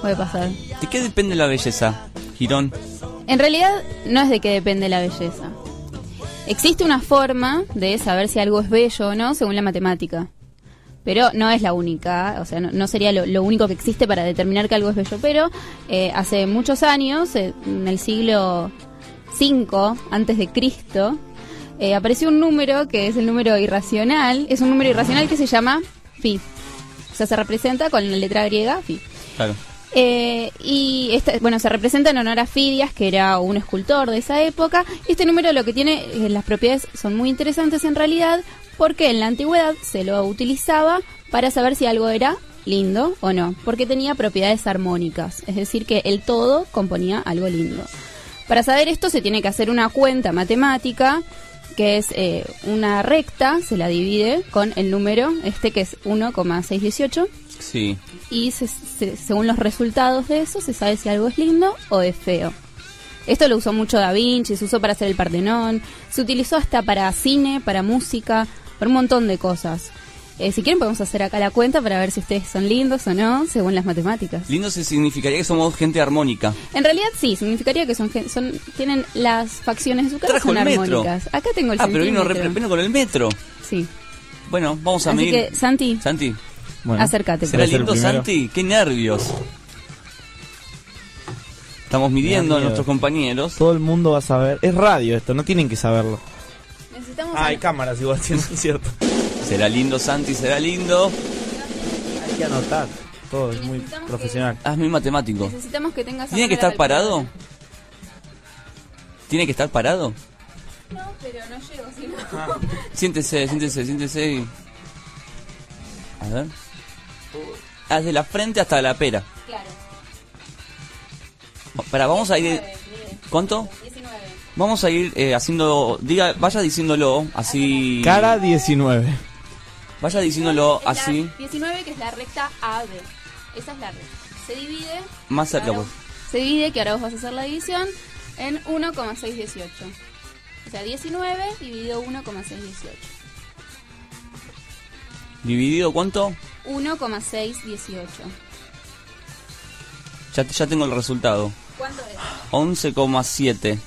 [0.00, 0.48] Puede pasar.
[0.48, 2.72] ¿De qué depende la belleza, Girón?
[3.26, 5.50] En realidad no es de qué depende la belleza.
[6.46, 10.28] Existe una forma de saber si algo es bello o no según la matemática.
[11.04, 14.06] Pero no es la única, o sea, no, no sería lo, lo único que existe
[14.06, 15.18] para determinar que algo es bello.
[15.20, 15.50] Pero
[15.88, 18.70] eh, hace muchos años, eh, en el siglo
[19.40, 21.18] V antes de Cristo,
[21.78, 24.46] eh, apareció un número que es el número irracional.
[24.48, 25.80] Es un número irracional que se llama
[26.20, 26.40] phi.
[27.12, 29.00] O sea, se representa con la letra griega phi.
[29.36, 29.54] Claro.
[30.00, 34.18] Eh, y este, bueno, se representa en honor a Fidias, que era un escultor de
[34.18, 34.84] esa época.
[35.08, 38.44] Este número lo que tiene, eh, las propiedades son muy interesantes en realidad,
[38.76, 41.00] porque en la antigüedad se lo utilizaba
[41.32, 46.02] para saber si algo era lindo o no, porque tenía propiedades armónicas, es decir, que
[46.04, 47.82] el todo componía algo lindo.
[48.46, 51.22] Para saber esto se tiene que hacer una cuenta matemática,
[51.76, 57.26] que es eh, una recta, se la divide con el número, este que es 1,618
[57.58, 57.96] Sí.
[58.30, 62.00] y se- se- según los resultados de eso se sabe si algo es lindo o
[62.02, 62.52] es feo.
[63.26, 66.82] Esto lo usó mucho Da Vinci, se usó para hacer el Partenón, se utilizó hasta
[66.82, 68.46] para cine, para música,
[68.78, 69.90] para un montón de cosas.
[70.38, 73.12] Eh, si quieren podemos hacer acá la cuenta para ver si ustedes son lindos o
[73.12, 74.48] no, según las matemáticas.
[74.48, 76.54] Lindo se significaría que somos gente armónica.
[76.74, 80.58] En realidad sí, significaría que son, son tienen las facciones de su cara Trajo son
[80.58, 80.82] el metro.
[81.00, 81.26] armónicas.
[81.34, 83.28] Acá tengo el Ah, pero vino re con el metro.
[83.68, 83.86] Sí.
[84.48, 85.32] Bueno, vamos a Así medir.
[85.50, 86.34] que, Santi, Santi,
[86.88, 87.46] Bueno, acércate.
[87.46, 87.94] ¿será ser el lindo?
[87.94, 88.48] Santi?
[88.48, 89.34] Qué nervios.
[91.84, 93.56] Estamos midiendo a nuestros compañeros.
[93.56, 94.58] Todo el mundo va a saber.
[94.62, 96.18] Es radio esto, no tienen que saberlo.
[96.94, 98.88] Necesitamos Ah, hay cámaras igual, es cierto.
[99.46, 100.34] ¿Será lindo Santi?
[100.34, 101.12] ¿Será lindo?
[102.26, 102.88] Hay que anotar.
[103.30, 104.56] Todo es muy profesional.
[104.64, 105.44] Hazme matemático.
[105.44, 107.26] necesitamos que tengas ¿Tiene que estar parado?
[109.28, 110.14] ¿Tiene que estar parado?
[110.90, 112.16] No, pero no llego, si no.
[112.94, 114.44] Siéntese, siéntese, siéntese.
[116.22, 116.46] A ver.
[117.88, 119.22] Desde la frente hasta la pera.
[119.46, 119.64] Claro.
[121.90, 122.60] Para, vamos a ir.
[123.30, 123.68] ¿Cuánto?
[123.82, 124.18] 19.
[124.56, 125.98] Vamos a ir eh, haciendo.
[126.02, 128.00] Diga, vaya diciéndolo así.
[128.04, 129.06] Cara 19.
[130.00, 131.30] Vaya diciéndolo Es la así.
[131.38, 132.88] 19 que es la recta AB.
[133.56, 134.06] Esa es la recta.
[134.46, 135.00] Se divide.
[135.28, 135.88] Más cerca, ahora- pues.
[136.30, 137.86] Se divide, que ahora vos vas a hacer la división,
[138.36, 139.72] en 1,618.
[140.66, 142.96] O sea, 19 dividido 1,618.
[145.44, 146.34] ¿Dividido cuánto?
[146.68, 148.06] 1,618.
[150.34, 151.50] Ya, ya tengo el resultado.
[151.76, 152.16] ¿Cuánto es?
[152.50, 153.78] 11,7.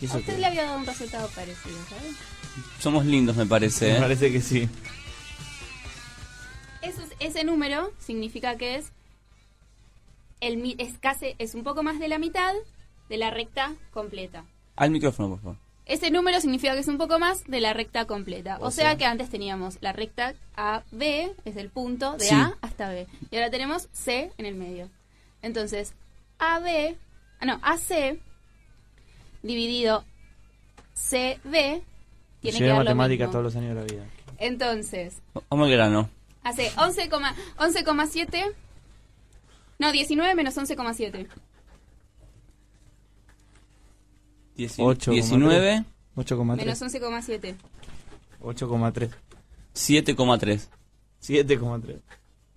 [0.00, 0.38] ¿Y A usted qué?
[0.38, 2.14] le había dado un resultado parecido, ¿sabes?
[2.80, 3.92] Somos lindos, me parece.
[3.92, 4.00] Me ¿eh?
[4.00, 4.68] parece que sí.
[6.82, 8.86] Eso es- ese número significa que es,
[10.40, 12.52] el, mi- es, casi, es un poco más de la mitad
[13.08, 14.44] de la recta completa.
[14.76, 15.56] Al micrófono, por favor.
[15.86, 18.58] Ese número significa que es un poco más de la recta completa.
[18.60, 22.34] O, sea, que antes teníamos la recta AB, es el punto de Sí.
[22.34, 23.06] A hasta B.
[23.30, 24.90] Y ahora tenemos C en el medio.
[25.42, 25.94] Entonces,
[26.40, 26.96] AB,
[27.38, 28.18] ah, no, AC
[29.42, 30.04] dividido
[30.94, 31.82] CB tiene
[32.40, 33.32] que Llevé dar lo matemáticas mismo.
[33.32, 34.04] todos los años de la vida.
[34.38, 36.10] Entonces, Vamos al grano.
[36.42, 38.54] hace 11, 11,7.
[39.78, 41.28] No, 19 menos 11,7.
[44.56, 45.84] 19, 8,3.
[46.16, 46.56] 8,3.
[46.56, 47.54] Menos 11,7.
[48.40, 49.10] 8,3.
[49.74, 50.68] 7,3.
[51.22, 52.00] 7,3.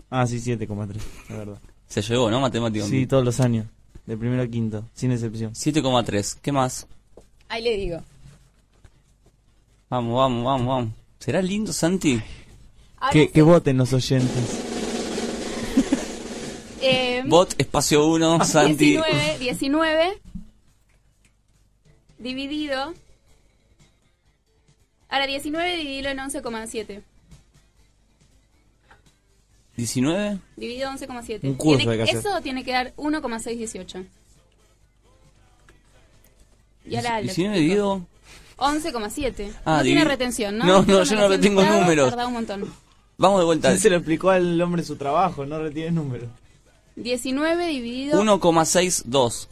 [0.10, 0.96] Ah, sí, 7,3.
[1.30, 1.60] Es verdad.
[1.88, 2.40] Se llegó, ¿no?
[2.40, 2.86] Matemático.
[2.86, 3.68] Sí, todos los años.
[4.06, 5.54] De primero a quinto, sin excepción.
[5.54, 6.38] 7,3.
[6.42, 6.88] ¿Qué más?
[7.50, 8.02] Ahí le digo.
[9.90, 10.94] Vamos, vamos, vamos, vamos.
[11.20, 12.22] ¿Será lindo, Santi?
[13.12, 14.60] Que, sí, que voten los oyentes.
[16.82, 18.98] eh, Bot, espacio 1, Santi.
[18.98, 20.29] 19, 19
[22.20, 22.94] dividido.
[25.10, 27.02] Ahora 19 dividido en 11,7.
[29.76, 30.40] 19.
[30.58, 31.40] Dividido 11,7.
[31.48, 32.18] Un curso Tiene- hay que hacer.
[32.18, 34.06] Eso tiene que dar 1,618.
[36.86, 37.60] Y ahora lo 19 explico.
[37.60, 38.06] dividido.
[38.58, 39.54] 11,7.
[39.64, 40.66] Ah, no tiene divi- retención, ¿no?
[40.66, 42.10] No, no, yo no retengo entrado, números.
[42.10, 42.74] tarda un montón.
[43.18, 43.78] Vamos de vuelta.
[43.78, 46.28] Se lo explicó al hombre su trabajo, no retiene número.
[46.98, 48.20] 19 dividido.
[48.22, 49.48] 1,62.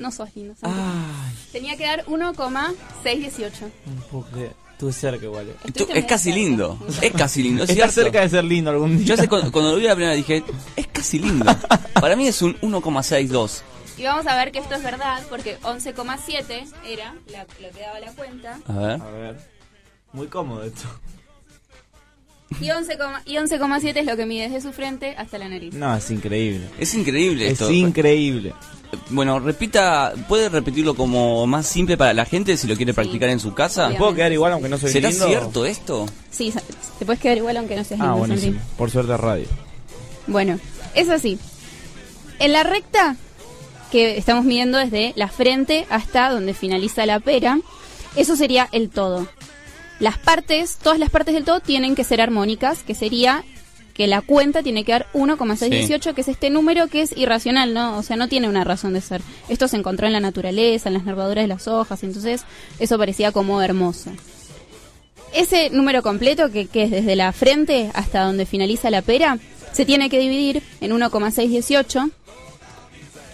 [0.00, 0.54] No sos lindo.
[0.60, 0.78] Santi.
[0.80, 3.70] Ay, Tenía que dar 1,618.
[3.86, 4.52] no puedo creer.
[4.72, 5.48] Estuve cerca igual.
[5.50, 5.72] eh.
[5.72, 6.78] Tú- es casi lindo.
[7.02, 7.64] Es casi lindo.
[7.64, 8.02] Es Está cierto.
[8.02, 9.06] cerca de ser lindo algún día.
[9.08, 10.42] Yo hace- cuando, cuando lo vi la primera vez dije,
[10.76, 11.44] es casi lindo.
[12.00, 13.60] Para mí es un 1,62.
[13.98, 18.00] Y vamos a ver que esto es verdad, porque 11,7 era la- lo que daba
[18.00, 18.58] la cuenta.
[18.66, 19.02] A ver.
[19.02, 19.50] A ver.
[20.14, 20.88] Muy cómodo esto.
[22.60, 25.72] Y 11,7 y 11,7 es lo que mide desde su frente hasta la nariz.
[25.74, 26.68] No, es increíble.
[26.78, 27.70] Es increíble Es esto.
[27.70, 28.52] increíble.
[29.10, 33.38] Bueno, repita, ¿puede repetirlo como más simple para la gente si lo quiere practicar en
[33.38, 33.82] su casa?
[33.82, 33.98] Obviamente.
[33.98, 35.26] ¿Puedo quedar igual aunque no soy ¿Será lindo?
[35.28, 36.06] cierto esto?
[36.30, 36.52] Sí,
[36.98, 38.58] te puedes quedar igual aunque no seas Ah, lindo, buenísimo.
[38.58, 38.74] Santi.
[38.76, 39.46] Por suerte radio.
[40.26, 40.58] Bueno,
[40.94, 41.38] es así.
[42.40, 43.16] En la recta
[43.92, 47.58] que estamos midiendo desde la frente hasta donde finaliza la pera,
[48.16, 49.28] eso sería el todo.
[50.00, 53.44] Las partes, todas las partes del todo tienen que ser armónicas, que sería
[53.92, 57.98] que la cuenta tiene que dar 1,618, que es este número que es irracional, ¿no?
[57.98, 59.20] O sea, no tiene una razón de ser.
[59.50, 62.44] Esto se encontró en la naturaleza, en las nervaduras de las hojas, entonces
[62.78, 64.10] eso parecía como hermoso.
[65.34, 69.38] Ese número completo, que, que es desde la frente hasta donde finaliza la pera,
[69.72, 72.08] se tiene que dividir en 1,618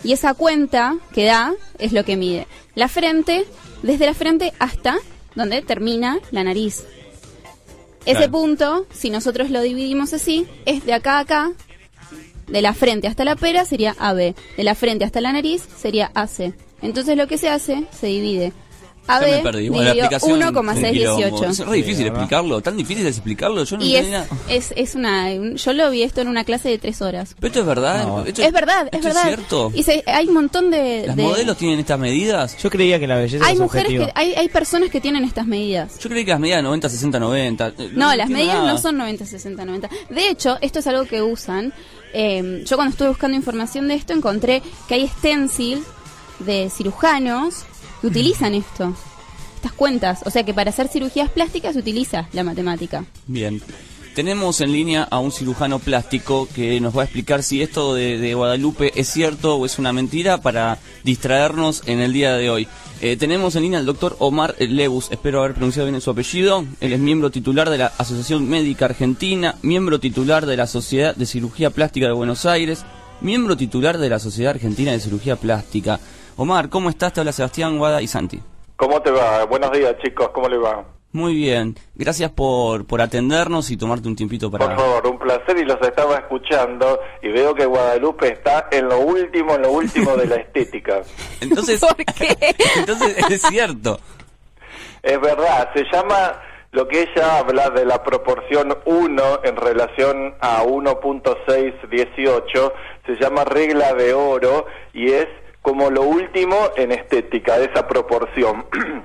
[0.03, 2.49] y esa cuenta que da es lo que mide.
[2.75, 3.47] La frente,
[3.83, 4.97] desde la frente hasta
[5.37, 6.83] donde termina la nariz.
[8.05, 8.33] Ese Claro.
[8.33, 11.53] punto, si nosotros lo dividimos así, es de acá a acá,
[12.49, 16.11] de la frente hasta la pera sería AB, de la frente hasta la nariz sería
[16.15, 16.53] AC.
[16.83, 18.53] Entonces lo que se hace, se divide.
[19.09, 19.69] Ya me perdí.
[19.69, 20.61] Bueno, la quilombo.
[20.63, 21.45] 1,618.
[21.51, 22.61] Es re difícil Sí, explicarlo.
[22.61, 23.65] Tan difícil es explicarlo.
[23.65, 24.27] Yo no Y es, entendía.
[24.49, 25.27] es, es una...
[25.33, 27.35] un- Yo lo vi esto en una clase de tres horas.
[27.39, 28.07] Pero esto es verdad.
[28.07, 28.25] No.
[28.25, 29.23] Esto- Es verdad, es esto verdad.
[29.25, 29.73] cierto.
[29.75, 31.05] Y se- hay un montón de...
[31.07, 32.57] ¿Las de- modelos tienen estas medidas?
[32.59, 34.13] Yo creía que la belleza Hay es mujeres subjetiva.
[34.13, 34.21] que...
[34.21, 35.99] Hay, hay personas que tienen estas medidas.
[35.99, 37.69] Yo creí que las medidas 90, 60, 90.
[37.69, 38.73] eh, No, las medidas nada.
[38.73, 39.89] no son 90, 60, 90.
[40.11, 41.73] De hecho, esto es algo que usan.
[42.13, 45.83] eh, yo cuando estuve buscando información de esto encontré que hay stencil
[46.39, 47.65] de cirujanos
[48.07, 48.95] utilizan esto.
[49.57, 50.21] Estas cuentas.
[50.25, 53.05] O sea que para hacer cirugías plásticas se utiliza la matemática.
[53.27, 53.61] Bien.
[54.15, 58.17] Tenemos en línea a un cirujano plástico que nos va a explicar si esto de,
[58.17, 62.67] de Guadalupe es cierto o es una mentira para distraernos en el día de hoy.
[63.03, 66.65] Eh, tenemos en línea al doctor Omar Lebus, espero haber pronunciado bien su apellido.
[66.81, 71.27] Él es miembro titular de la Asociación Médica Argentina, miembro titular de la Sociedad de
[71.27, 72.87] Cirugía Plástica de Buenos Aires,
[73.21, 76.01] miembro titular de la Sociedad Argentina de Cirugía Plástica.
[76.39, 77.15] Omar, ¿cómo estás?
[77.15, 78.43] Te habla Sebastián Guada y Santi.
[78.77, 79.43] ¿Cómo te va?
[79.47, 80.29] Buenos días, chicos.
[80.35, 80.85] ¿Cómo le va?
[81.13, 84.67] Muy bien, gracias por, por atendernos y tomarte un tiempito para...
[84.67, 88.99] Por favor, un placer y los estaba escuchando y veo que Guadalupe está en lo
[88.99, 91.01] último, en lo último de la estética.
[91.41, 92.05] Entonces, ¿Por qué?
[92.77, 93.99] entonces es cierto.
[95.03, 96.39] Es verdad, se llama
[96.73, 102.73] lo que ella habla de la proporción 1 en relación a 1.618,
[103.07, 105.29] se llama regla de oro y es
[105.67, 108.67] como lo último en estética, de esa proporción.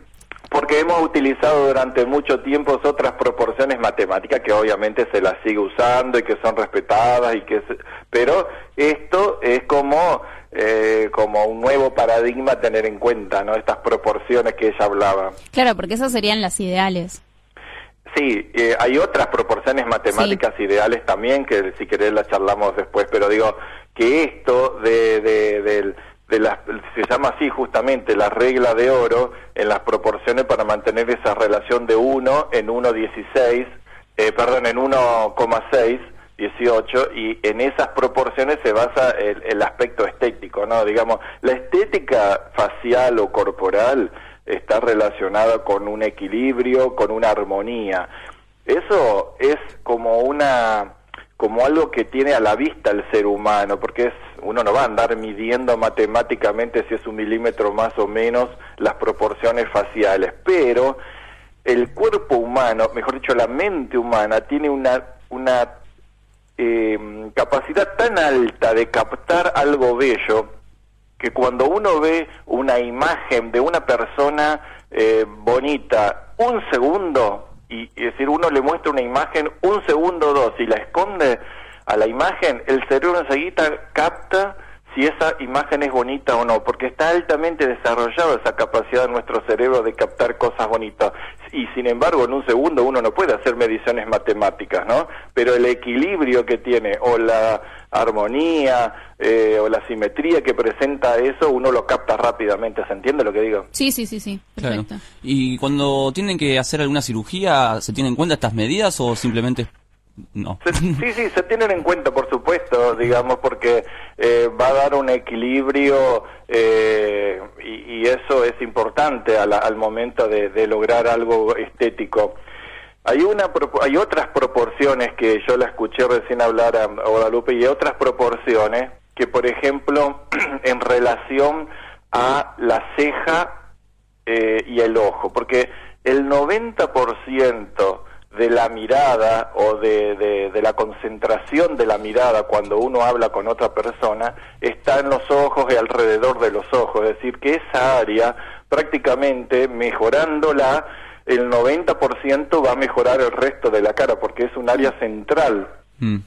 [0.52, 6.20] Porque hemos utilizado durante mucho tiempo otras proporciones matemáticas que obviamente se las sigue usando
[6.20, 7.78] y que son respetadas y que se-
[8.12, 10.22] pero esto es como
[10.52, 13.56] eh, como un nuevo paradigma a tener en cuenta, ¿no?
[13.56, 15.32] Estas proporciones que ella hablaba.
[15.52, 17.24] Claro, porque esas serían las ideales.
[18.16, 23.30] Sí, eh, hay otras proporciones matemáticas ideales también que si querés las charlamos después, pero
[23.30, 23.56] digo
[23.96, 25.96] que esto de, de, del-
[26.32, 26.60] de las,
[26.96, 31.86] se llama así justamente la regla de oro en las proporciones para mantener esa relación
[31.86, 33.68] de 1 en 1,16,
[34.18, 36.00] eh, perdón, en 1,6.
[36.38, 40.84] 18 y en esas proporciones se basa el, el aspecto estético, ¿no?
[40.86, 44.10] Digamos, la estética facial o corporal
[44.48, 48.10] está relacionada con un equilibrio, con una armonía.
[48.66, 50.94] Eso es como una
[51.42, 54.82] como algo que tiene a la vista el ser humano, porque es uno no va
[54.82, 60.98] a andar midiendo matemáticamente si es un milímetro más o menos las proporciones faciales, pero
[61.64, 65.70] el cuerpo humano, mejor dicho, la mente humana tiene una una
[66.58, 70.50] eh, capacidad tan alta de captar algo bello
[71.18, 74.60] que cuando uno ve una imagen de una persona
[74.92, 80.34] eh, bonita un segundo y es decir uno le muestra una imagen un segundo o
[80.34, 81.40] dos y la esconde
[81.86, 84.56] a la imagen el cerebro enseguida capta
[84.94, 89.42] si esa imagen es bonita o no, porque está altamente desarrollada esa capacidad de nuestro
[89.48, 91.14] cerebro de captar cosas bonitas.
[91.54, 95.08] Y sin embargo, en un segundo uno no puede hacer mediciones matemáticas, ¿no?
[95.34, 101.50] Pero el equilibrio que tiene, o la armonía, eh, o la simetría que presenta eso,
[101.50, 102.86] uno lo capta rápidamente.
[102.86, 103.68] ¿Se entiende lo que digo?
[103.72, 104.40] Sí, sí, sí, sí.
[104.56, 104.84] Claro.
[104.84, 104.96] Perfecto.
[105.24, 109.68] Y cuando tienen que hacer alguna cirugía, ¿se tienen en cuenta estas medidas o simplemente
[110.34, 110.60] no.
[110.64, 113.84] Se- sí, sí, se tienen en cuenta, por supuesto, digamos, porque
[114.18, 120.28] eh, va a dar un equilibrio eh, y, eso es importante a la- al momento
[120.28, 122.36] de, lograr algo estético.
[123.04, 123.52] Hay una,
[123.82, 128.92] hay otras proporciones que yo la escuché recién hablar a, a Guadalupe y otras proporciones
[129.16, 130.22] que, por ejemplo,
[130.64, 131.70] en relación
[132.12, 133.74] a la ceja
[134.26, 135.70] eh, y el ojo, porque
[136.04, 138.00] el 90%
[138.38, 143.30] de la mirada o de, de- de la concentración de la mirada cuando uno habla
[143.30, 147.56] con otra persona está en los ojos y alrededor de los ojos, es decir, que
[147.56, 148.36] esa área
[148.70, 150.86] prácticamente mejorándola,
[151.26, 155.68] el 90% va a mejorar el resto de la cara porque es un área central
[156.00, 156.18] Mm.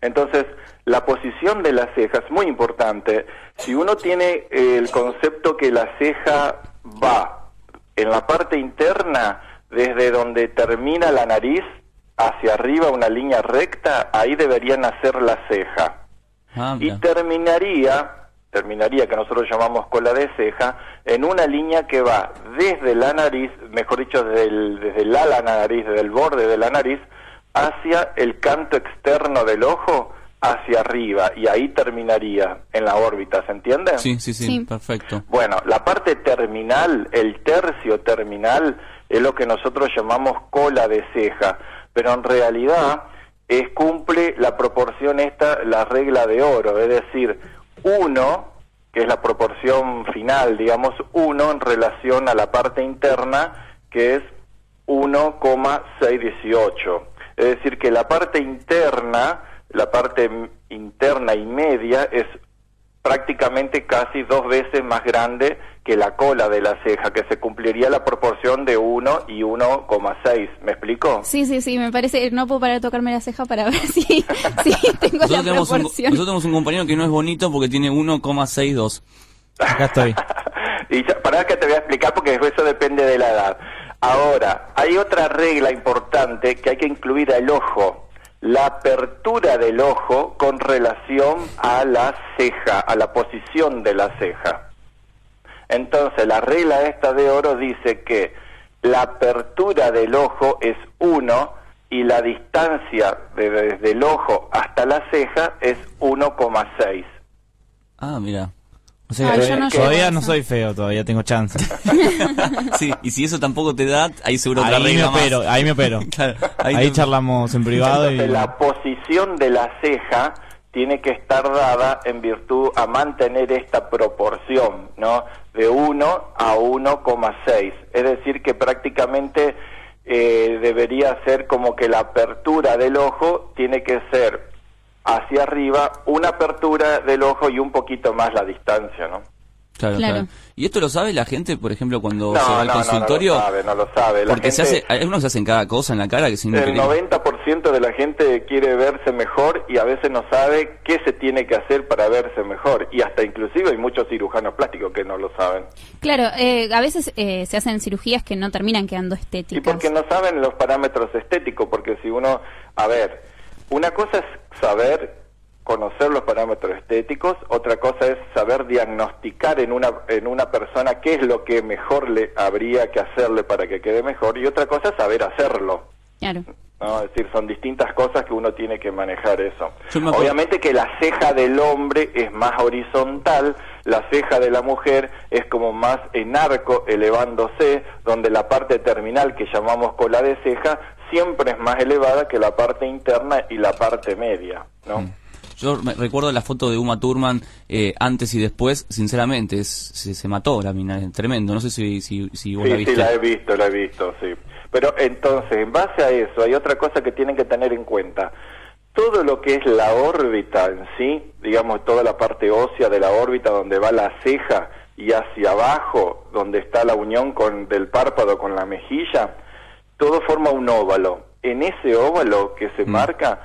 [0.00, 0.44] entonces,
[0.86, 3.26] la posición de la ceja es muy importante.
[3.58, 6.56] Si uno tiene eh, el concepto que la ceja
[7.04, 7.46] va
[7.94, 9.40] en la parte interna,
[9.70, 11.62] desde donde termina la nariz
[12.16, 16.06] hacia arriba, una línea recta, ahí debería nacer la ceja.
[16.54, 18.10] Ah, Y terminaría,
[18.50, 23.50] terminaría, que nosotros llamamos cola de ceja, en una línea que va desde la nariz,
[23.70, 27.00] mejor dicho, desde el, desde el ala nariz, desde el borde de la nariz,
[27.54, 33.52] hacia el canto externo del ojo, hacia arriba, y ahí terminaría en la órbita, ¿se
[33.52, 33.98] entiende?
[33.98, 34.60] Sí, sí, sí, Sí.
[34.60, 35.22] perfecto.
[35.28, 41.58] Bueno, la parte terminal, el tercio terminal, es lo que nosotros llamamos cola de ceja,
[41.92, 43.02] pero en realidad
[43.48, 47.38] es, cumple la proporción esta, la regla de oro, es decir,
[47.82, 48.46] uno,
[48.92, 54.22] que es la proporción final, digamos, uno en relación a la parte interna, que es
[54.86, 57.06] 1,618.
[57.36, 60.30] Es decir, que la parte interna, la parte
[60.68, 62.26] interna y media es
[63.02, 67.88] prácticamente casi dos veces más grande que la cola de la ceja, que se cumpliría
[67.88, 70.48] la proporción de 1 y 1,6.
[70.62, 71.20] ¿Me explico?
[71.24, 74.02] Sí, sí, sí, me parece, no puedo parar de tocarme la ceja para ver si,
[74.02, 74.24] si
[75.00, 76.10] tengo Nosotros la tenemos, un, proporción.
[76.12, 79.02] nosotros tenemos un compañero que no es bonito porque tiene 1,62.
[79.58, 80.14] Acá estoy.
[80.90, 83.58] y ya, para que te voy a explicar porque eso depende de la edad.
[84.02, 88.09] Ahora, hay otra regla importante que hay que incluir al ojo.
[88.40, 94.70] La apertura del ojo con relación a la ceja, a la posición de la ceja.
[95.68, 98.34] Entonces, la regla esta de oro dice que
[98.82, 101.52] la apertura del ojo es 1
[101.90, 107.04] y la distancia de- desde el ojo hasta la ceja es 1,6.
[107.98, 108.50] Ah, mira.
[109.10, 111.58] O sea, Ah, yo no todavía no soy feo, todavía tengo chance.
[112.78, 115.20] Sí, y si eso tampoco te da, ahí seguro otra ahí me regla más.
[115.20, 116.00] opero, ahí me opero.
[116.14, 118.14] Claro, ahí te- charlamos en privado y...
[118.14, 120.34] Entonces, la posición de la ceja
[120.72, 125.24] tiene que estar dada en virtud a mantener esta proporción, ¿no?
[125.54, 127.72] De 1 a 1,6.
[127.92, 129.56] Es decir, que prácticamente
[130.04, 134.49] eh, debería ser como que la apertura del ojo tiene que ser
[135.04, 139.22] hacia arriba, una apertura del ojo y un poquito más la distancia, ¿no?
[139.78, 140.12] Claro, Claro.
[140.14, 140.28] claro.
[140.56, 142.80] ¿Y esto lo sabe la gente, por ejemplo, cuando No, se va al no, no,
[142.80, 143.32] no consultorio?
[143.32, 144.24] lo sabe, no lo sabe.
[144.26, 146.44] La Porque se gente- hace, algunos se hacen cada cosa en la cara que es
[146.44, 146.82] El increíble.
[146.82, 151.46] 90% de la gente quiere verse mejor y a veces no sabe qué se tiene
[151.46, 152.88] que hacer para verse mejor.
[152.92, 155.64] Y hasta inclusive hay muchos cirujanos plásticos que no lo saben.
[156.00, 159.56] Claro, eh, a veces eh, se hacen cirugías que no terminan quedando estéticas.
[159.56, 162.42] Y porque no saben los parámetros estéticos, porque si uno,
[162.76, 163.22] a ver,
[163.70, 165.20] una cosa es saber
[165.64, 171.14] conocer los parámetros estéticos, otra cosa es saber diagnosticar en una en una persona qué
[171.14, 174.88] es lo que mejor le habría que hacerle para que quede mejor y otra cosa
[174.88, 175.84] es saber hacerlo.
[176.18, 176.42] Claro.
[176.80, 177.02] ¿no?
[177.02, 179.70] Es decir, son distintas cosas que uno tiene que manejar eso.
[179.94, 185.44] Obviamente que la ceja del hombre es más horizontal, la ceja de la mujer es
[185.46, 191.52] como más en arco, elevándose, donde la parte terminal que llamamos cola de ceja siempre
[191.52, 195.00] es más elevada que la parte interna y la parte media, ¿no?
[195.02, 195.12] Mm.
[195.58, 200.14] Yo me recuerdo la foto de Uma Thurman eh, antes y después, sinceramente, es, se,
[200.14, 201.52] se mató la mina, es tremendo.
[201.52, 202.92] No sé si, si, si vos la Sí, viste.
[202.94, 204.28] sí, la he visto, la he visto, sí.
[204.70, 208.32] Pero entonces, en base a eso, hay otra cosa que tienen que tener en cuenta.
[208.94, 213.10] Todo lo que es la órbita en sí, digamos, toda la parte ósea de la
[213.10, 218.38] órbita donde va la ceja y hacia abajo, donde está la unión con, del párpado
[218.38, 219.36] con la mejilla,
[220.00, 221.26] todo forma un óvalo.
[221.42, 222.90] En ese óvalo que se Mm.
[222.90, 223.40] marca,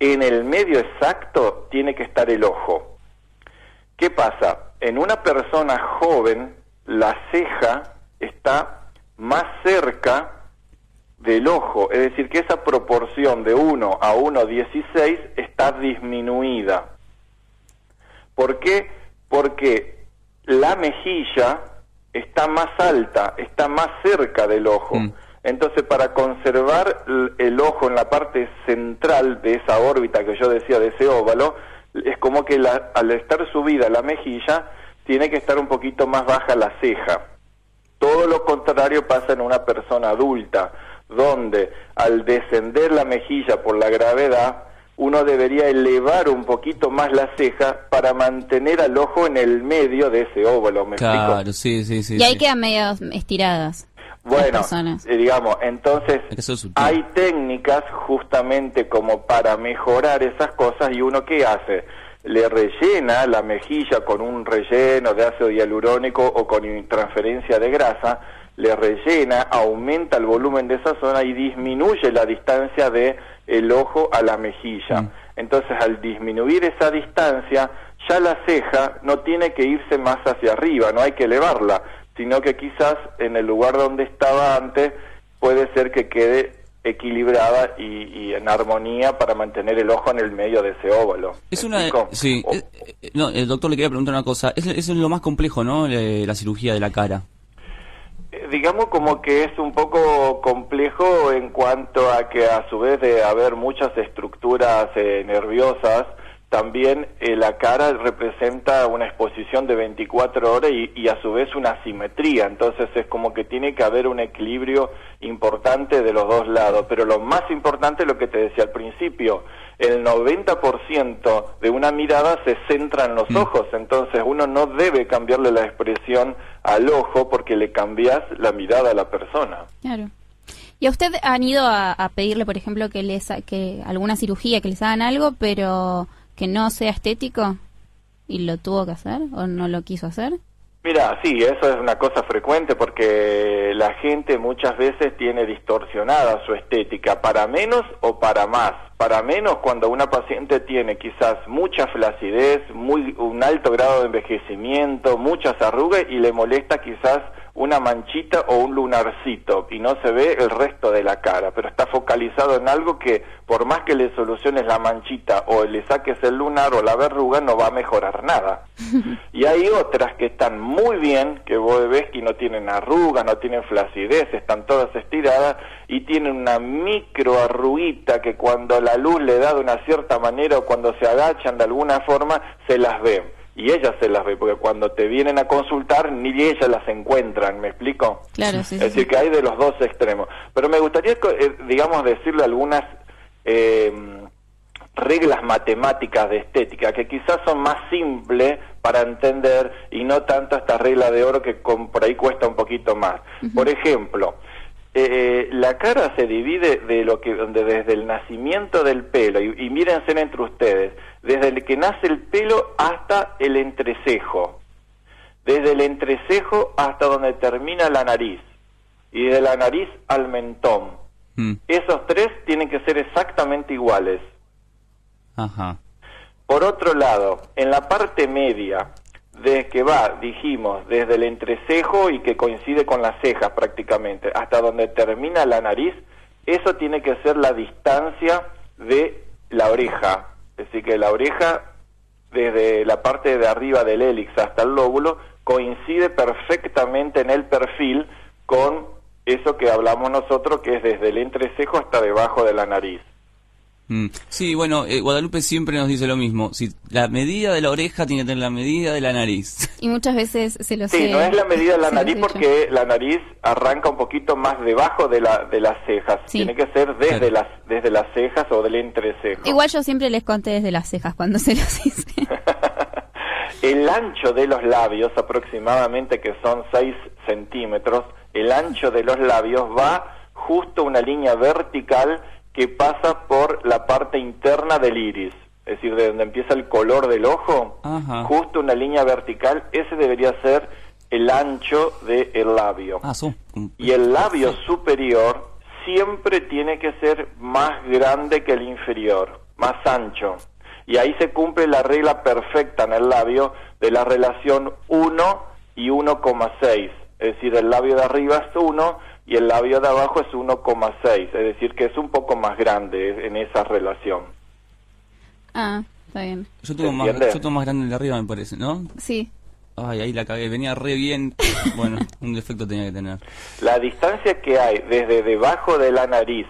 [0.00, 2.98] en el medio exacto tiene que estar el ojo.
[3.96, 4.72] ¿Qué pasa?
[4.80, 6.56] En una persona joven,
[6.86, 8.80] la ceja está
[9.16, 10.32] más cerca
[11.18, 16.86] del ojo, es decir, que esa proporción de 1 a 1,16 está disminuida.
[18.34, 18.90] ¿Por qué?
[19.28, 20.04] Porque
[20.46, 21.60] la mejilla
[22.12, 24.96] está más alta, está más cerca del ojo.
[24.96, 25.12] Mm.
[25.44, 27.04] Entonces, para conservar
[27.38, 31.56] el ojo en la parte central de esa órbita que yo decía, de ese óvalo,
[31.94, 34.70] es como que la- al estar subida la mejilla,
[35.04, 37.22] tiene que estar un poquito más baja la ceja.
[37.98, 40.72] Todo lo contrario pasa en una persona adulta,
[41.08, 44.64] donde al descender la mejilla por la gravedad,
[44.96, 50.10] uno debería elevar un poquito más la ceja para mantener al ojo en el medio
[50.10, 51.26] de ese óvalo, ¿me explico?
[51.26, 52.16] Claro, sí, sí, sí.
[52.18, 52.38] y ahí sí.
[52.38, 53.88] quedan medio estiradas.
[54.24, 55.04] Bueno, personas.
[55.06, 56.20] eh, digamos, entonces
[56.76, 61.84] hay técnicas justamente como para mejorar esas cosas y uno qué hace?
[62.24, 68.20] Le rellena la mejilla con un relleno de ácido hialurónico o con transferencia de grasa,
[68.56, 74.08] le rellena, aumenta el volumen de esa zona y disminuye la distancia de el ojo
[74.12, 75.02] a la mejilla.
[75.02, 75.10] Mm.
[75.36, 77.70] Entonces, al disminuir esa distancia,
[78.08, 81.82] ya la ceja no tiene que irse más hacia arriba, no hay que elevarla,
[82.16, 84.92] sino que quizás en el lugar donde estaba antes
[85.40, 86.52] puede ser que quede
[86.84, 91.32] equilibrada y, y en armonía para mantener el ojo en el medio de ese óvalo.
[91.50, 91.90] Es ¿Me una.
[92.10, 92.44] Sí.
[92.52, 92.62] Eh,
[93.02, 94.52] eh, no, el doctor le quería preguntar una cosa.
[94.56, 95.86] Es, es lo más complejo, ¿no?
[95.86, 97.22] Le- la cirugía de la cara.
[98.32, 103.00] Eh, digamos como que es un poco complejo en cuanto a que a su vez
[103.00, 106.06] de haber muchas estructuras eh, nerviosas,
[106.52, 111.48] también eh, la cara representa una exposición de 24 horas y, y a su vez
[111.54, 114.90] una simetría, entonces es como que tiene que haber un equilibrio
[115.22, 118.70] importante de los dos lados, pero lo más importante es lo que te decía al
[118.70, 119.44] principio,
[119.78, 123.36] el 90% de una mirada se centra en los Mm.
[123.38, 128.90] ojos, entonces uno no debe cambiarle la expresión al ojo porque le cambias la mirada
[128.90, 129.64] a la persona.
[129.80, 130.10] Claro.
[130.80, 134.60] ¿Y a usted han ido a, a pedirle, por ejemplo, que les que alguna cirugía,
[134.60, 137.56] que les hagan algo, pero que no sea estético?
[138.28, 140.34] ¿Y lo tuvo que hacer o no lo quiso hacer?
[140.84, 146.54] Mira, sí, eso es una cosa frecuente porque la gente muchas veces tiene distorsionada su
[146.54, 148.72] estética, para menos o para más.
[148.96, 155.18] Para menos cuando una paciente tiene quizás mucha flacidez, muy, un alto grado de envejecimiento,
[155.18, 157.20] muchas arrugas y le molesta quizás
[157.54, 161.68] una manchita o un lunarcito y no se ve el resto de la cara, pero
[161.68, 166.16] está focalizado en algo que por más que le soluciones la manchita o le saques
[166.22, 168.64] el lunar o la verruga no va a mejorar nada.
[169.32, 173.36] y hay otras que están muy bien, que vos ves que no tienen arrugas, no
[173.36, 175.56] tienen flacidez, están todas estiradas
[175.88, 180.56] y tienen una micro arruguita que cuando la luz le da de una cierta manera
[180.56, 184.36] o cuando se agachan de alguna forma se las ven y ellas se las ve,
[184.36, 188.22] porque cuando te vienen a consultar ni ellas las encuentran, ¿me explico?
[188.32, 190.28] Claro, sí, es sí, decir, que hay de los dos extremos.
[190.54, 192.82] Pero me gustaría, eh, digamos, decirle algunas
[193.44, 193.92] eh,
[194.94, 200.76] reglas matemáticas de estética que quizás son más simples para entender y no tanto esta
[200.76, 203.20] regla de oro que con- por ahí cuesta un poquito más.
[203.54, 204.34] Por ejemplo,
[204.94, 209.54] eh, la cara se divide de lo que donde desde el nacimiento del pelo y,
[209.66, 214.60] y mírense entre ustedes desde el que nace el pelo hasta el entrecejo.
[215.44, 218.40] Desde el entrecejo hasta donde termina la nariz
[219.10, 220.96] y de la nariz al mentón.
[221.36, 224.20] Mm, esos tres tienen que ser exactamente iguales.
[225.34, 225.78] Ajá.
[226.44, 228.90] por otro lado, en la parte media,
[229.42, 234.60] de que va, dijimos, desde el entrecejo y que coincide con las cejas prácticamente, hasta
[234.60, 235.94] donde termina la nariz,
[236.46, 240.28] eso tiene que ser la distancia de la oreja.
[240.56, 241.62] Es decir, que la oreja,
[242.30, 248.06] desde la parte de arriba del hélix hasta el lóbulo, coincide perfectamente en el perfil
[248.46, 248.86] con
[249.26, 253.00] eso que hablamos nosotros, que es desde el entrecejo hasta debajo de la nariz.
[253.88, 254.06] Mm.
[254.28, 256.54] Sí, bueno, eh, Guadalupe siempre nos dice lo mismo.
[256.54, 259.68] Si la medida de la oreja tiene que tener la medida de la nariz.
[259.82, 262.68] Y muchas veces se lo Sí, sé- no es la medida de la nariz porque
[262.70, 266.20] la nariz arranca un poquito más debajo de, la, de las cejas.
[266.26, 266.38] Sí.
[266.38, 267.30] Tiene que ser desde, Claro.
[267.30, 269.42] las, desde las cejas o del entrecejo.
[269.44, 272.04] Igual yo siempre les conté desde las cejas cuando se los hice.
[273.62, 276.94] El ancho de los labios, aproximadamente que son 6
[277.28, 282.20] centímetros, el ancho de los labios va justo una línea vertical
[282.52, 285.34] que pasa por la parte interna del iris.
[285.64, 288.24] Es decir, de donde empieza el color del ojo, Ajá.
[288.24, 290.68] justo una línea vertical, ese debería ser
[291.10, 293.00] el ancho del labio.
[293.02, 293.12] Ah.
[293.78, 295.52] Y el labio superior
[295.84, 300.36] siempre tiene que ser más grande que el inferior, más ancho.
[300.86, 305.42] Y ahí se cumple la regla perfecta en el labio de la relación 1
[305.76, 306.90] y 1,6.
[307.18, 311.26] Es decir, el labio de arriba es 1 y el labio de abajo es 1,6.
[311.26, 314.24] Es decir, que es un poco más grande en esa relación.
[315.54, 316.46] Ah, está bien.
[316.62, 318.82] Yo tengo, más, yo tengo más grande el de arriba, me parece, ¿no?
[318.98, 319.30] Sí.
[319.76, 321.34] Ay, ahí la cagué, venía re bien.
[321.76, 323.18] Bueno, un defecto tenía que tener.
[323.60, 326.46] La distancia que hay desde debajo de la nariz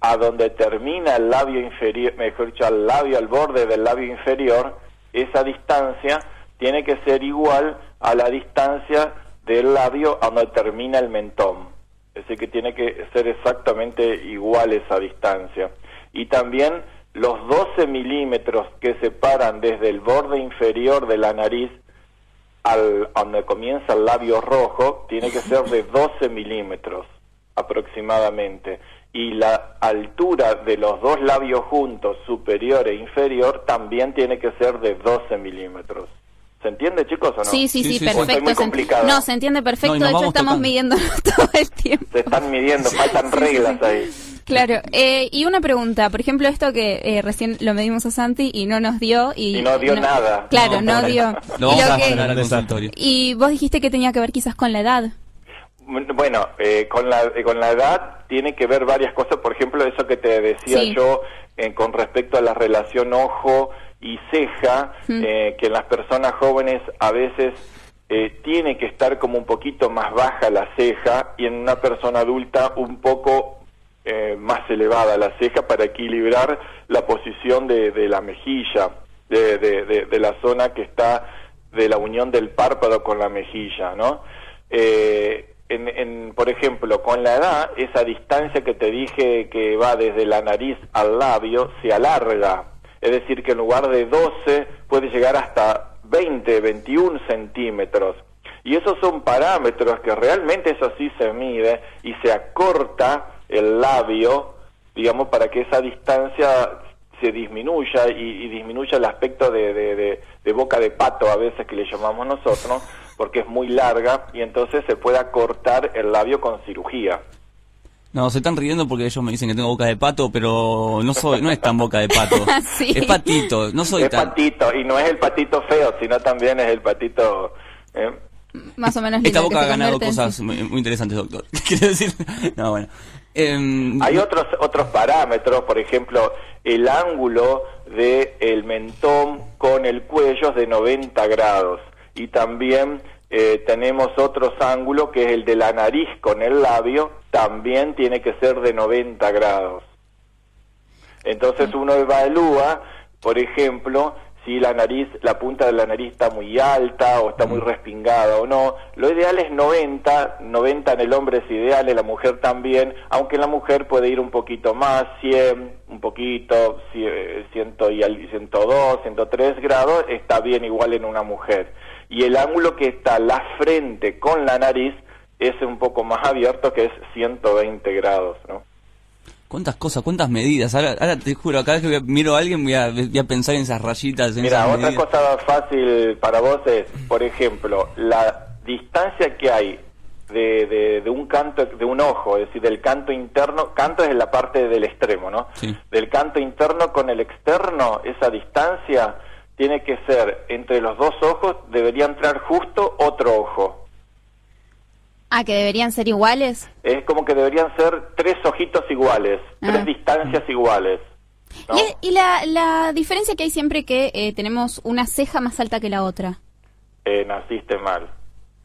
[0.00, 4.78] a donde termina el labio inferior, mejor dicho, al labio, al borde del labio inferior,
[5.12, 6.20] esa distancia
[6.58, 9.14] tiene que ser igual a la distancia
[9.46, 11.71] del labio a donde termina el mentón.
[12.14, 15.70] Es decir, que tiene que ser exactamente igual esa distancia.
[16.12, 16.82] Y también
[17.14, 21.70] los 12 milímetros que separan desde el borde inferior de la nariz
[22.62, 27.06] al donde comienza el labio rojo, tiene que ser de 12 milímetros
[27.56, 28.80] aproximadamente.
[29.12, 34.78] Y la altura de los dos labios juntos, superior e inferior, también tiene que ser
[34.80, 36.08] de 12 milímetros.
[36.62, 37.44] ¿Se entiende, chicos, o no?
[37.44, 38.40] Sí, sí, Sí, sí, perfecto.
[38.44, 39.96] Muy no, se entiende perfecto.
[39.96, 40.58] No, y de hecho, estamos tocando.
[40.58, 42.06] midiendo todo el tiempo.
[42.12, 44.10] Se están midiendo, faltan reglas ahí.
[44.44, 48.50] Claro, eh, y una pregunta, por ejemplo, esto que eh, recién lo medimos a Santi
[48.52, 49.32] y no nos dio.
[49.36, 50.46] Y, Y no dio nada.
[50.50, 51.12] Claro, no, pobre.
[51.12, 51.36] dio.
[51.58, 55.04] Lo y, lo que- y vos dijiste que tenía que ver quizás con la edad.
[56.14, 59.38] Bueno, eh, con, la, eh, con la edad tiene que ver varias cosas.
[59.38, 60.94] Por ejemplo, eso que te decía Sí.
[60.94, 61.20] yo
[61.56, 63.70] eh, con respecto a la relación ojo
[64.02, 64.92] y ceja,
[65.24, 67.54] eh, que en las personas jóvenes a veces
[68.08, 72.18] eh, tiene que estar como un poquito más baja la ceja y en una persona
[72.20, 73.60] adulta un poco
[74.04, 78.90] eh, más elevada la ceja para equilibrar la posición de, de la mejilla,
[79.28, 81.26] de, de- de- de la zona que está
[81.72, 84.20] de la unión del párpado con la mejilla, ¿no?
[85.68, 90.26] En, en, por ejemplo, con la edad, esa distancia que te dije que va desde
[90.26, 92.64] la nariz al labio se alarga.
[93.02, 98.16] Es decir, que en lugar de 12 puede llegar hasta 20, 21 centímetros.
[98.64, 104.54] Y esos son parámetros que realmente eso sí se mide y se acorta el labio,
[104.94, 106.48] digamos, para que esa distancia
[107.20, 111.84] se disminuya y, disminuya el aspecto de- de boca de pato a veces que le
[111.90, 112.82] llamamos nosotros,
[113.16, 117.20] porque es muy larga y entonces se puede acortar el labio con cirugía.
[118.12, 121.14] No, se están riendo porque ellos me dicen que tengo boca de pato, pero no
[121.14, 122.36] soy, no es tan boca de pato.
[122.76, 122.92] Sí.
[122.94, 124.28] Es patito, no soy es tan.
[124.28, 127.54] patito, y no es el patito feo, sino también es el patito...
[127.94, 128.10] ¿eh?
[128.76, 131.44] Más o menos Esta boca ha ganado en- cosas muy, muy interesantes, doctor.
[131.66, 132.12] Quiero decir,
[132.56, 132.88] no, bueno.
[133.34, 137.62] Em, Hay otros otros parámetros, por ejemplo, el ángulo
[137.96, 141.80] de el mentón con el cuello es de 90 grados
[142.14, 143.00] y también
[143.34, 148.20] eh, tenemos otros ángulos que es el de la nariz con el labio, también tiene
[148.20, 149.82] que ser de 90 grados.
[151.24, 152.82] Entonces uno evalúa,
[153.22, 157.46] por ejemplo, si la nariz, la punta de la nariz está muy alta o está
[157.46, 158.74] muy respingada o no.
[158.96, 163.36] Lo ideal es 90, 90 en el hombre es ideal, en la mujer también, aunque
[163.36, 167.46] en la mujer puede ir un poquito más, 100, un poquito, 100
[167.92, 171.72] y al- 102, 103 grados, está bien igual en una mujer.
[172.08, 174.94] Y el ángulo que está la frente con la nariz
[175.38, 178.64] es un poco más abierto, que es 120 grados, ¿no?
[179.52, 180.74] ¿Cuántas cosas, cuántas medidas?
[180.74, 183.54] Ahora, ahora te juro, cada vez que miro a alguien voy a, voy a pensar
[183.54, 185.04] en esas rayitas, en Mira, esas otra medidas.
[185.04, 189.78] cosa fácil para vos es, por ejemplo, la distancia que hay
[190.32, 194.08] de, de, de un canto, de un ojo, es decir, del canto interno, canto es
[194.08, 195.48] en la parte del extremo, ¿no?
[195.52, 195.76] Sí.
[195.90, 199.16] Del canto interno con el externo, esa distancia
[199.56, 203.81] tiene que ser entre los dos ojos, debería entrar justo otro ojo.
[205.34, 206.68] Ah, que deberían ser iguales.
[206.82, 209.68] Es como que deberían ser tres ojitos iguales, Ah.
[209.72, 211.00] tres distancias iguales.
[211.68, 211.76] ¿no?
[211.76, 215.58] Y, es- y la, la diferencia que hay siempre que eh, tenemos una ceja más
[215.58, 216.40] alta que la otra.
[217.06, 218.10] Eh, naciste mal.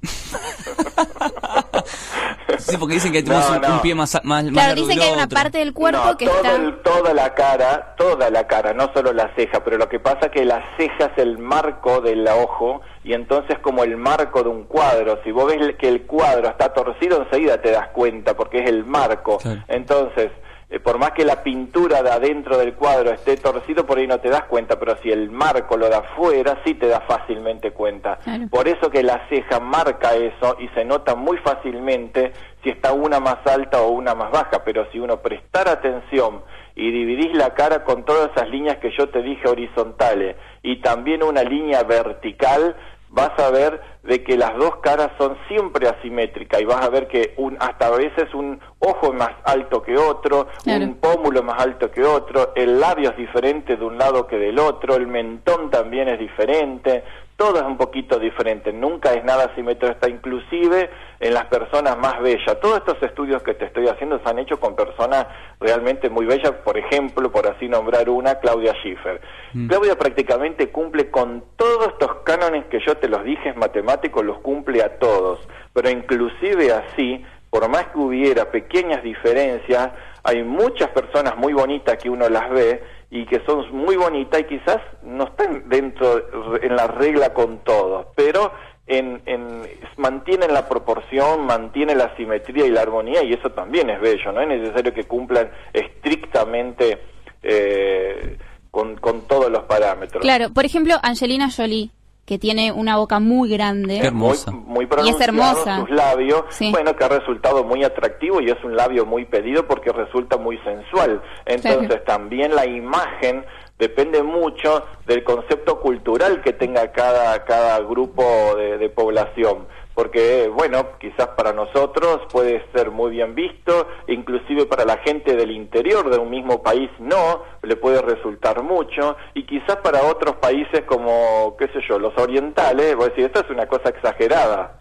[2.59, 3.73] Sí, porque dicen que tenemos No, un, no.
[3.75, 5.35] un pie más, más, más Claro, largo dicen que hay una otro.
[5.35, 6.55] parte del cuerpo No, que todo está...
[6.55, 10.27] el- toda la cara, toda la cara, no solo la ceja, pero lo que pasa
[10.27, 14.49] es que la ceja es el marco del ojo y entonces como el marco de
[14.49, 18.59] un cuadro, si vos ves que el cuadro está torcido enseguida te das cuenta porque
[18.63, 19.37] es el marco.
[19.37, 19.63] Claro.
[19.67, 20.31] Entonces,
[20.69, 24.19] eh, por más que la pintura de adentro del cuadro esté torcido, por ahí no
[24.19, 28.17] te das cuenta, pero si el marco lo da afuera, sí te das fácilmente cuenta.
[28.17, 28.47] Claro.
[28.49, 33.21] Por eso que la ceja marca eso y se nota muy fácilmente si está una
[33.21, 36.43] más alta o una más baja, pero si uno prestar atención
[36.75, 41.23] y dividís la cara con todas esas líneas que yo te dije horizontales y también
[41.23, 42.75] una línea vertical,
[43.17, 47.07] vas a ver de que las dos caras son siempre asimétricas y vas a ver
[47.07, 50.85] que un, hasta a veces un ojo es más alto que otro, Claro.
[50.85, 54.59] un pómulo más alto que otro, el labio es diferente de un lado que del
[54.59, 57.03] otro, el mentón también es diferente,
[57.37, 62.19] todo es un poquito diferente, nunca es nada simétrico, está inclusive en las personas más
[62.19, 62.59] bellas.
[62.59, 65.27] Todos estos estudios que te estoy haciendo se han hecho con personas
[65.59, 69.21] realmente muy bellas, por ejemplo, por así nombrar una, Claudia Schiffer.
[69.53, 69.67] Mm.
[69.67, 74.39] Claudia prácticamente cumple con todos estos cánones que yo te los dije, es matemático, los
[74.39, 79.91] cumple a todos, pero inclusive así, por más que hubiera pequeñas diferencias,
[80.23, 84.43] hay muchas personas muy bonitas que uno las ve y que son muy bonitas y
[84.43, 88.51] quizás no están dentro en la regla con todos, pero
[88.85, 89.21] en,
[89.97, 94.41] mantienen la proporción, mantienen la simetría y la armonía y eso también es bello, no
[94.41, 96.99] es necesario que cumplan estrictamente
[97.43, 98.37] eh,
[98.71, 100.21] con, con todos los parámetros.
[100.21, 101.91] Claro, por ejemplo, Angelina Jolie
[102.27, 103.99] que tiene una boca muy grande.
[103.99, 104.51] hermosa.
[104.51, 105.79] Muy, y es hermosa.
[105.79, 109.93] sus labios, bueno, que ha resultado muy atractivo y es un labio muy pedido porque
[109.93, 111.21] resulta muy sensual.
[111.45, 113.45] Entonces también la imagen
[113.79, 118.25] depende mucho del concepto cultural que tenga cada, cada grupo
[118.57, 119.65] de población
[119.97, 125.49] porque bueno, quizás para nosotros puede ser muy bien visto, inclusive para la gente del
[125.49, 130.83] interior de un mismo país no, le puede resultar mucho, y quizás para otros países
[130.85, 134.77] como, qué sé yo, los orientales, voy a decir, esto es una cosa exagerada.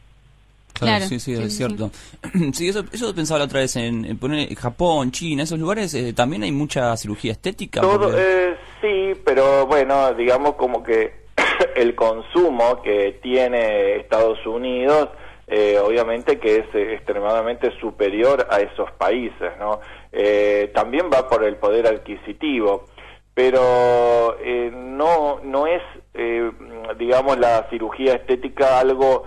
[0.74, 1.90] Claro, sí, sí, es cierto.
[2.52, 6.42] Sí, eso, eso pensaba la otra vez en, poner Japón, China, esos lugares, eh, también
[6.42, 7.80] hay mucha cirugía estética.
[7.80, 11.24] Todo, eh, sí, pero bueno, digamos como que
[11.76, 15.10] el consumo que tiene Estados Unidos,
[15.46, 19.80] eh, obviamente que es eh, extremadamente superior a esos países, ¿no?
[20.10, 22.86] Eh, también va por el poder adquisitivo,
[23.32, 24.38] pero
[24.72, 25.82] no, no es,
[26.96, 29.24] digamos, la cirugía estética algo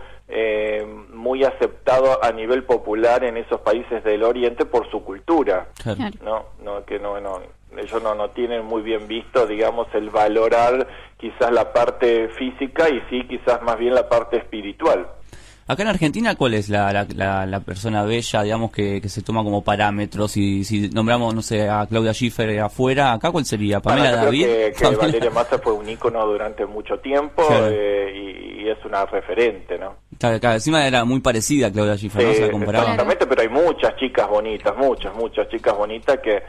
[1.14, 5.68] muy aceptado a nivel popular en esos países del Oriente por su cultura,
[6.24, 6.46] ¿no?
[6.64, 7.40] no que no, no
[7.78, 13.02] ellos no, no tienen muy bien visto, digamos, el valorar quizás la parte física y
[13.10, 15.08] sí, quizás más bien la parte espiritual.
[15.70, 19.44] Acá en Argentina, ¿cuál es la, la, la, persona bella, digamos, que, que, se toma
[19.44, 20.36] como parámetros?
[20.36, 23.80] Y si nombramos, no sé, a Claudia Schiffer afuera, ¿acá cuál sería?
[23.80, 24.46] ¿Pamela David?
[24.46, 29.78] que, que Valeria Massa fue un ícono durante mucho tiempo eh, y, es una referente,
[29.78, 29.96] ¿no?
[30.18, 32.34] Claro, claro, encima era muy parecida a Claudia Schiffer, ¿no?
[32.34, 32.84] Se la comparaba.
[32.86, 36.42] Exactamente, pero hay muchas chicas bonitas, muchas, muchas chicas bonitas que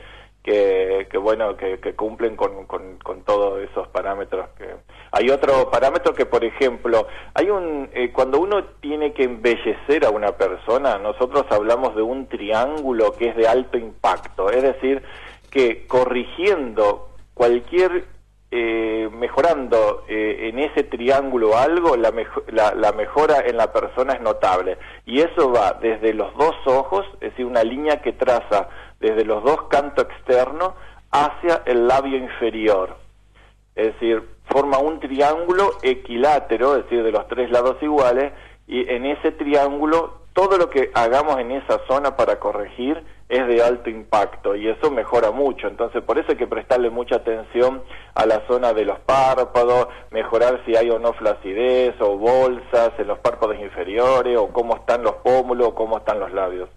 [0.43, 4.65] que, bueno que, cumplen con, con, todos esos parámetros que
[5.13, 10.11] hay otro parámetro que por ejemplo hay un eh, cuando uno tiene que embellecer a
[10.11, 15.03] una persona nosotros hablamos de un triángulo que es de alto impacto es decir
[15.51, 18.05] que corrigiendo cualquier
[18.53, 22.13] eh, mejorando eh, en ese triángulo algo, la,
[22.49, 24.77] la, la, mejora en la persona es notable.
[25.07, 28.69] Y eso va desde los dos ojos, es decir, una línea que traza
[29.01, 30.75] desde los dos cantos externos
[31.11, 32.97] hacia el labio inferior.
[33.75, 38.33] Es decir, forma un triángulo equilátero, es decir, de los tres lados iguales,
[38.67, 43.63] y en ese triángulo todo lo que hagamos en esa zona para corregir es de
[43.63, 45.69] alto impacto y eso mejora mucho.
[45.69, 47.83] Entonces, por eso hay que prestarle mucha atención
[48.15, 53.07] a la zona de los párpados, mejorar si hay o no flacidez o bolsas en
[53.07, 56.69] los párpados inferiores o cómo están los pómulos o cómo están los labios.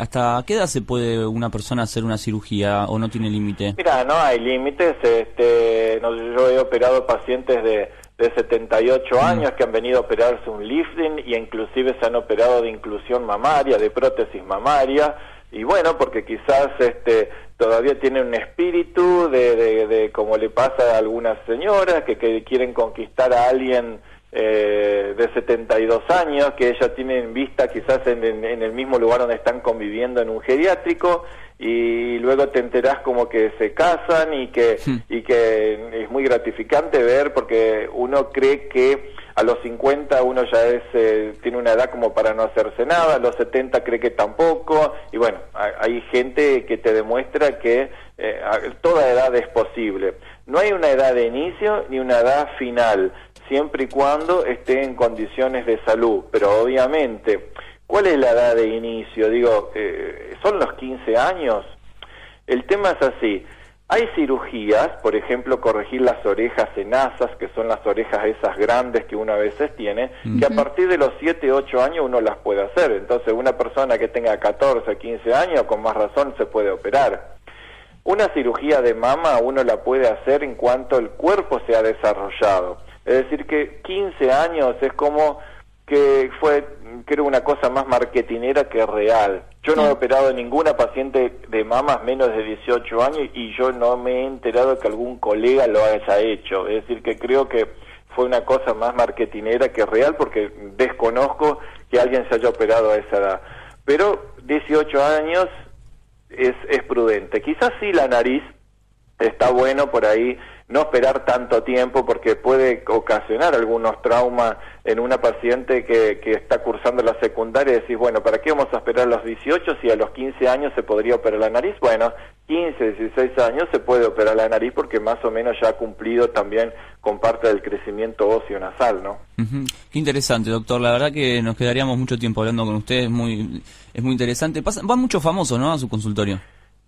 [0.00, 3.74] ¿Hasta qué edad se puede una persona hacer una cirugía o no tiene límite?
[3.76, 4.96] Mira, no hay límites.
[5.02, 9.18] Este, yo he operado pacientes de, de 78 mm.
[9.18, 13.26] años que han venido a operarse un lifting y inclusive se han operado de inclusión
[13.26, 15.14] mamaria, de prótesis mamaria.
[15.52, 20.94] Y bueno, porque quizás este, todavía tiene un espíritu de, de, de como le pasa
[20.94, 24.00] a algunas señoras que, que quieren conquistar a alguien
[24.32, 29.34] eh, de 72 años, que ella tiene en vista quizás en, el mismo lugar donde
[29.34, 31.24] están conviviendo en un geriátrico,
[31.58, 34.96] y luego te enterás como que se casan y que, hmm.
[35.10, 40.66] y que es muy gratificante ver porque uno cree que a los 50 uno ya
[40.66, 44.10] es, eh, tiene una edad como para no hacerse nada, a los 70 cree que
[44.10, 48.40] tampoco, y bueno, hay gente que te demuestra que eh,
[48.80, 50.14] toda edad es posible.
[50.46, 53.12] No hay una edad de inicio ni una edad final
[53.50, 56.24] siempre y cuando esté en condiciones de salud.
[56.30, 57.50] Pero obviamente,
[57.86, 59.28] ¿cuál es la edad de inicio?
[59.28, 61.66] Digo, eh, ¿son los 15 años?
[62.46, 63.44] El tema es así.
[63.88, 69.16] Hay cirugías, por ejemplo, corregir las orejas enasas, que son las orejas esas grandes que
[69.16, 72.62] uno a veces tiene, que a partir de los 7, 8 años uno las puede
[72.62, 72.92] hacer.
[72.92, 77.34] Entonces, una persona que tenga 14, 15 años, con más razón se puede operar.
[78.04, 82.78] Una cirugía de mama uno la puede hacer en cuanto el cuerpo se ha desarrollado.
[83.04, 85.38] Es decir, que 15 años es como
[85.86, 86.64] que fue,
[87.04, 89.42] creo, una cosa más marketinera que real.
[89.62, 93.96] Yo no he operado ninguna paciente de mamas menos de 18 años y yo no
[93.96, 96.68] me he enterado que algún colega lo haya hecho.
[96.68, 97.66] Es decir, que creo que
[98.14, 101.58] fue una cosa más marketinera que real porque desconozco
[101.90, 103.40] que alguien se haya operado a esa edad.
[103.84, 105.48] Pero 18 años
[106.30, 107.42] es, es prudente.
[107.42, 108.42] Quizás sí la nariz
[109.18, 110.38] está bueno por ahí
[110.70, 116.62] no esperar tanto tiempo porque puede ocasionar algunos traumas en una paciente que, que está
[116.62, 119.90] cursando la secundaria y decís, bueno, ¿para qué vamos a esperar a los 18 si
[119.90, 121.74] a los 15 años se podría operar la nariz?
[121.80, 122.12] Bueno,
[122.46, 126.30] 15, 16 años se puede operar la nariz porque más o menos ya ha cumplido
[126.30, 129.18] también con parte del crecimiento óseo nasal, ¿no?
[129.90, 130.80] Qué interesante, doctor.
[130.80, 133.04] La verdad que nos quedaríamos mucho tiempo hablando con usted.
[133.04, 134.62] Es muy, es muy interesante.
[134.62, 135.72] Pasan, van muchos famosos, ¿no?
[135.72, 136.38] A su consultorio.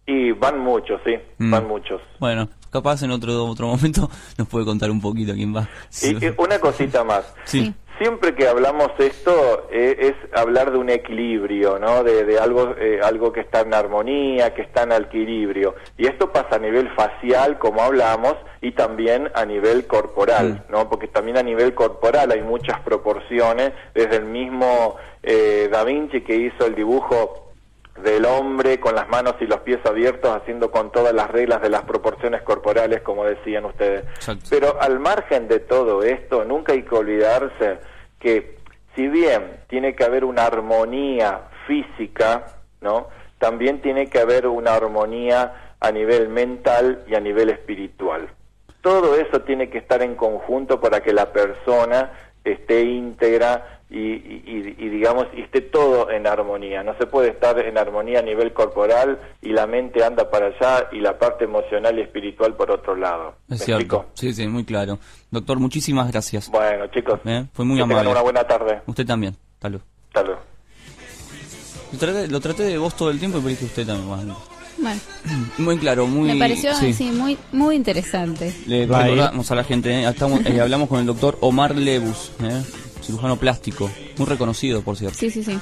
[0.06, 1.50] Y van muchos, sí, Mm.
[1.50, 2.00] van muchos.
[2.18, 5.68] Bueno, capaz en otro otro momento nos puede contar un poquito quién va.
[6.02, 7.32] Y, y una cosita más.
[7.44, 7.72] Sí.
[7.98, 12.02] Siempre que hablamos esto eh, es hablar de un equilibrio, ¿no?
[12.02, 15.76] De, de algo, eh, algo que está en armonía, que está en equilibrio.
[15.96, 20.88] Y esto pasa a nivel facial, como hablamos, y también a nivel corporal, ¿no?
[20.88, 26.34] Porque también a nivel corporal hay muchas proporciones, desde el mismo eh, Da Vinci que
[26.34, 27.51] hizo el dibujo
[28.00, 31.68] del hombre con las manos y los pies abiertos, haciendo con todas las reglas de
[31.68, 34.04] las proporciones corporales, como decían ustedes.
[34.14, 34.46] Exacto.
[34.50, 37.78] Pero al margen de todo esto, nunca hay que olvidarse
[38.18, 38.56] que
[38.94, 42.46] si bien tiene que haber una armonía física,
[42.80, 43.08] ¿no?
[43.38, 48.28] También tiene que haber una armonía a nivel mental y a nivel espiritual.
[48.80, 52.12] Todo eso tiene que estar en conjunto para que la persona
[52.44, 56.82] esté íntegra y, y- y- digamos y esté todo en armonía.
[56.82, 60.88] No se puede estar en armonía a nivel corporal y la mente anda para allá
[60.92, 63.34] y la parte emocional y espiritual por otro lado.
[63.48, 63.80] ¿Me Es cierto.
[63.82, 64.06] explico?
[64.14, 64.98] Sí, sí, muy claro.
[65.30, 66.48] Doctor, muchísimas gracias.
[66.50, 68.10] Bueno, chicos, Eh, Fue muy que tengan amable.
[68.12, 68.80] una buena tarde.
[68.86, 69.36] Usted también.
[69.56, 69.84] Hasta luego.
[70.08, 70.40] Hasta luego.
[71.92, 74.08] Lo traté, lo traté de vos todo el tiempo y por eso usted también.
[74.08, 74.36] bueno.
[74.78, 75.00] Bueno,
[75.58, 76.32] Muy claro, muy...
[76.32, 76.92] me pareció sí.
[76.94, 78.52] sí, muy muy interesante.
[78.66, 82.62] Le recordamos a la gente, eh, estamos, eh, hablamos con el doctor Omar Lebus, eh,
[83.02, 85.18] cirujano plástico, muy reconocido, por cierto.
[85.18, 85.58] Sí, sí, sí.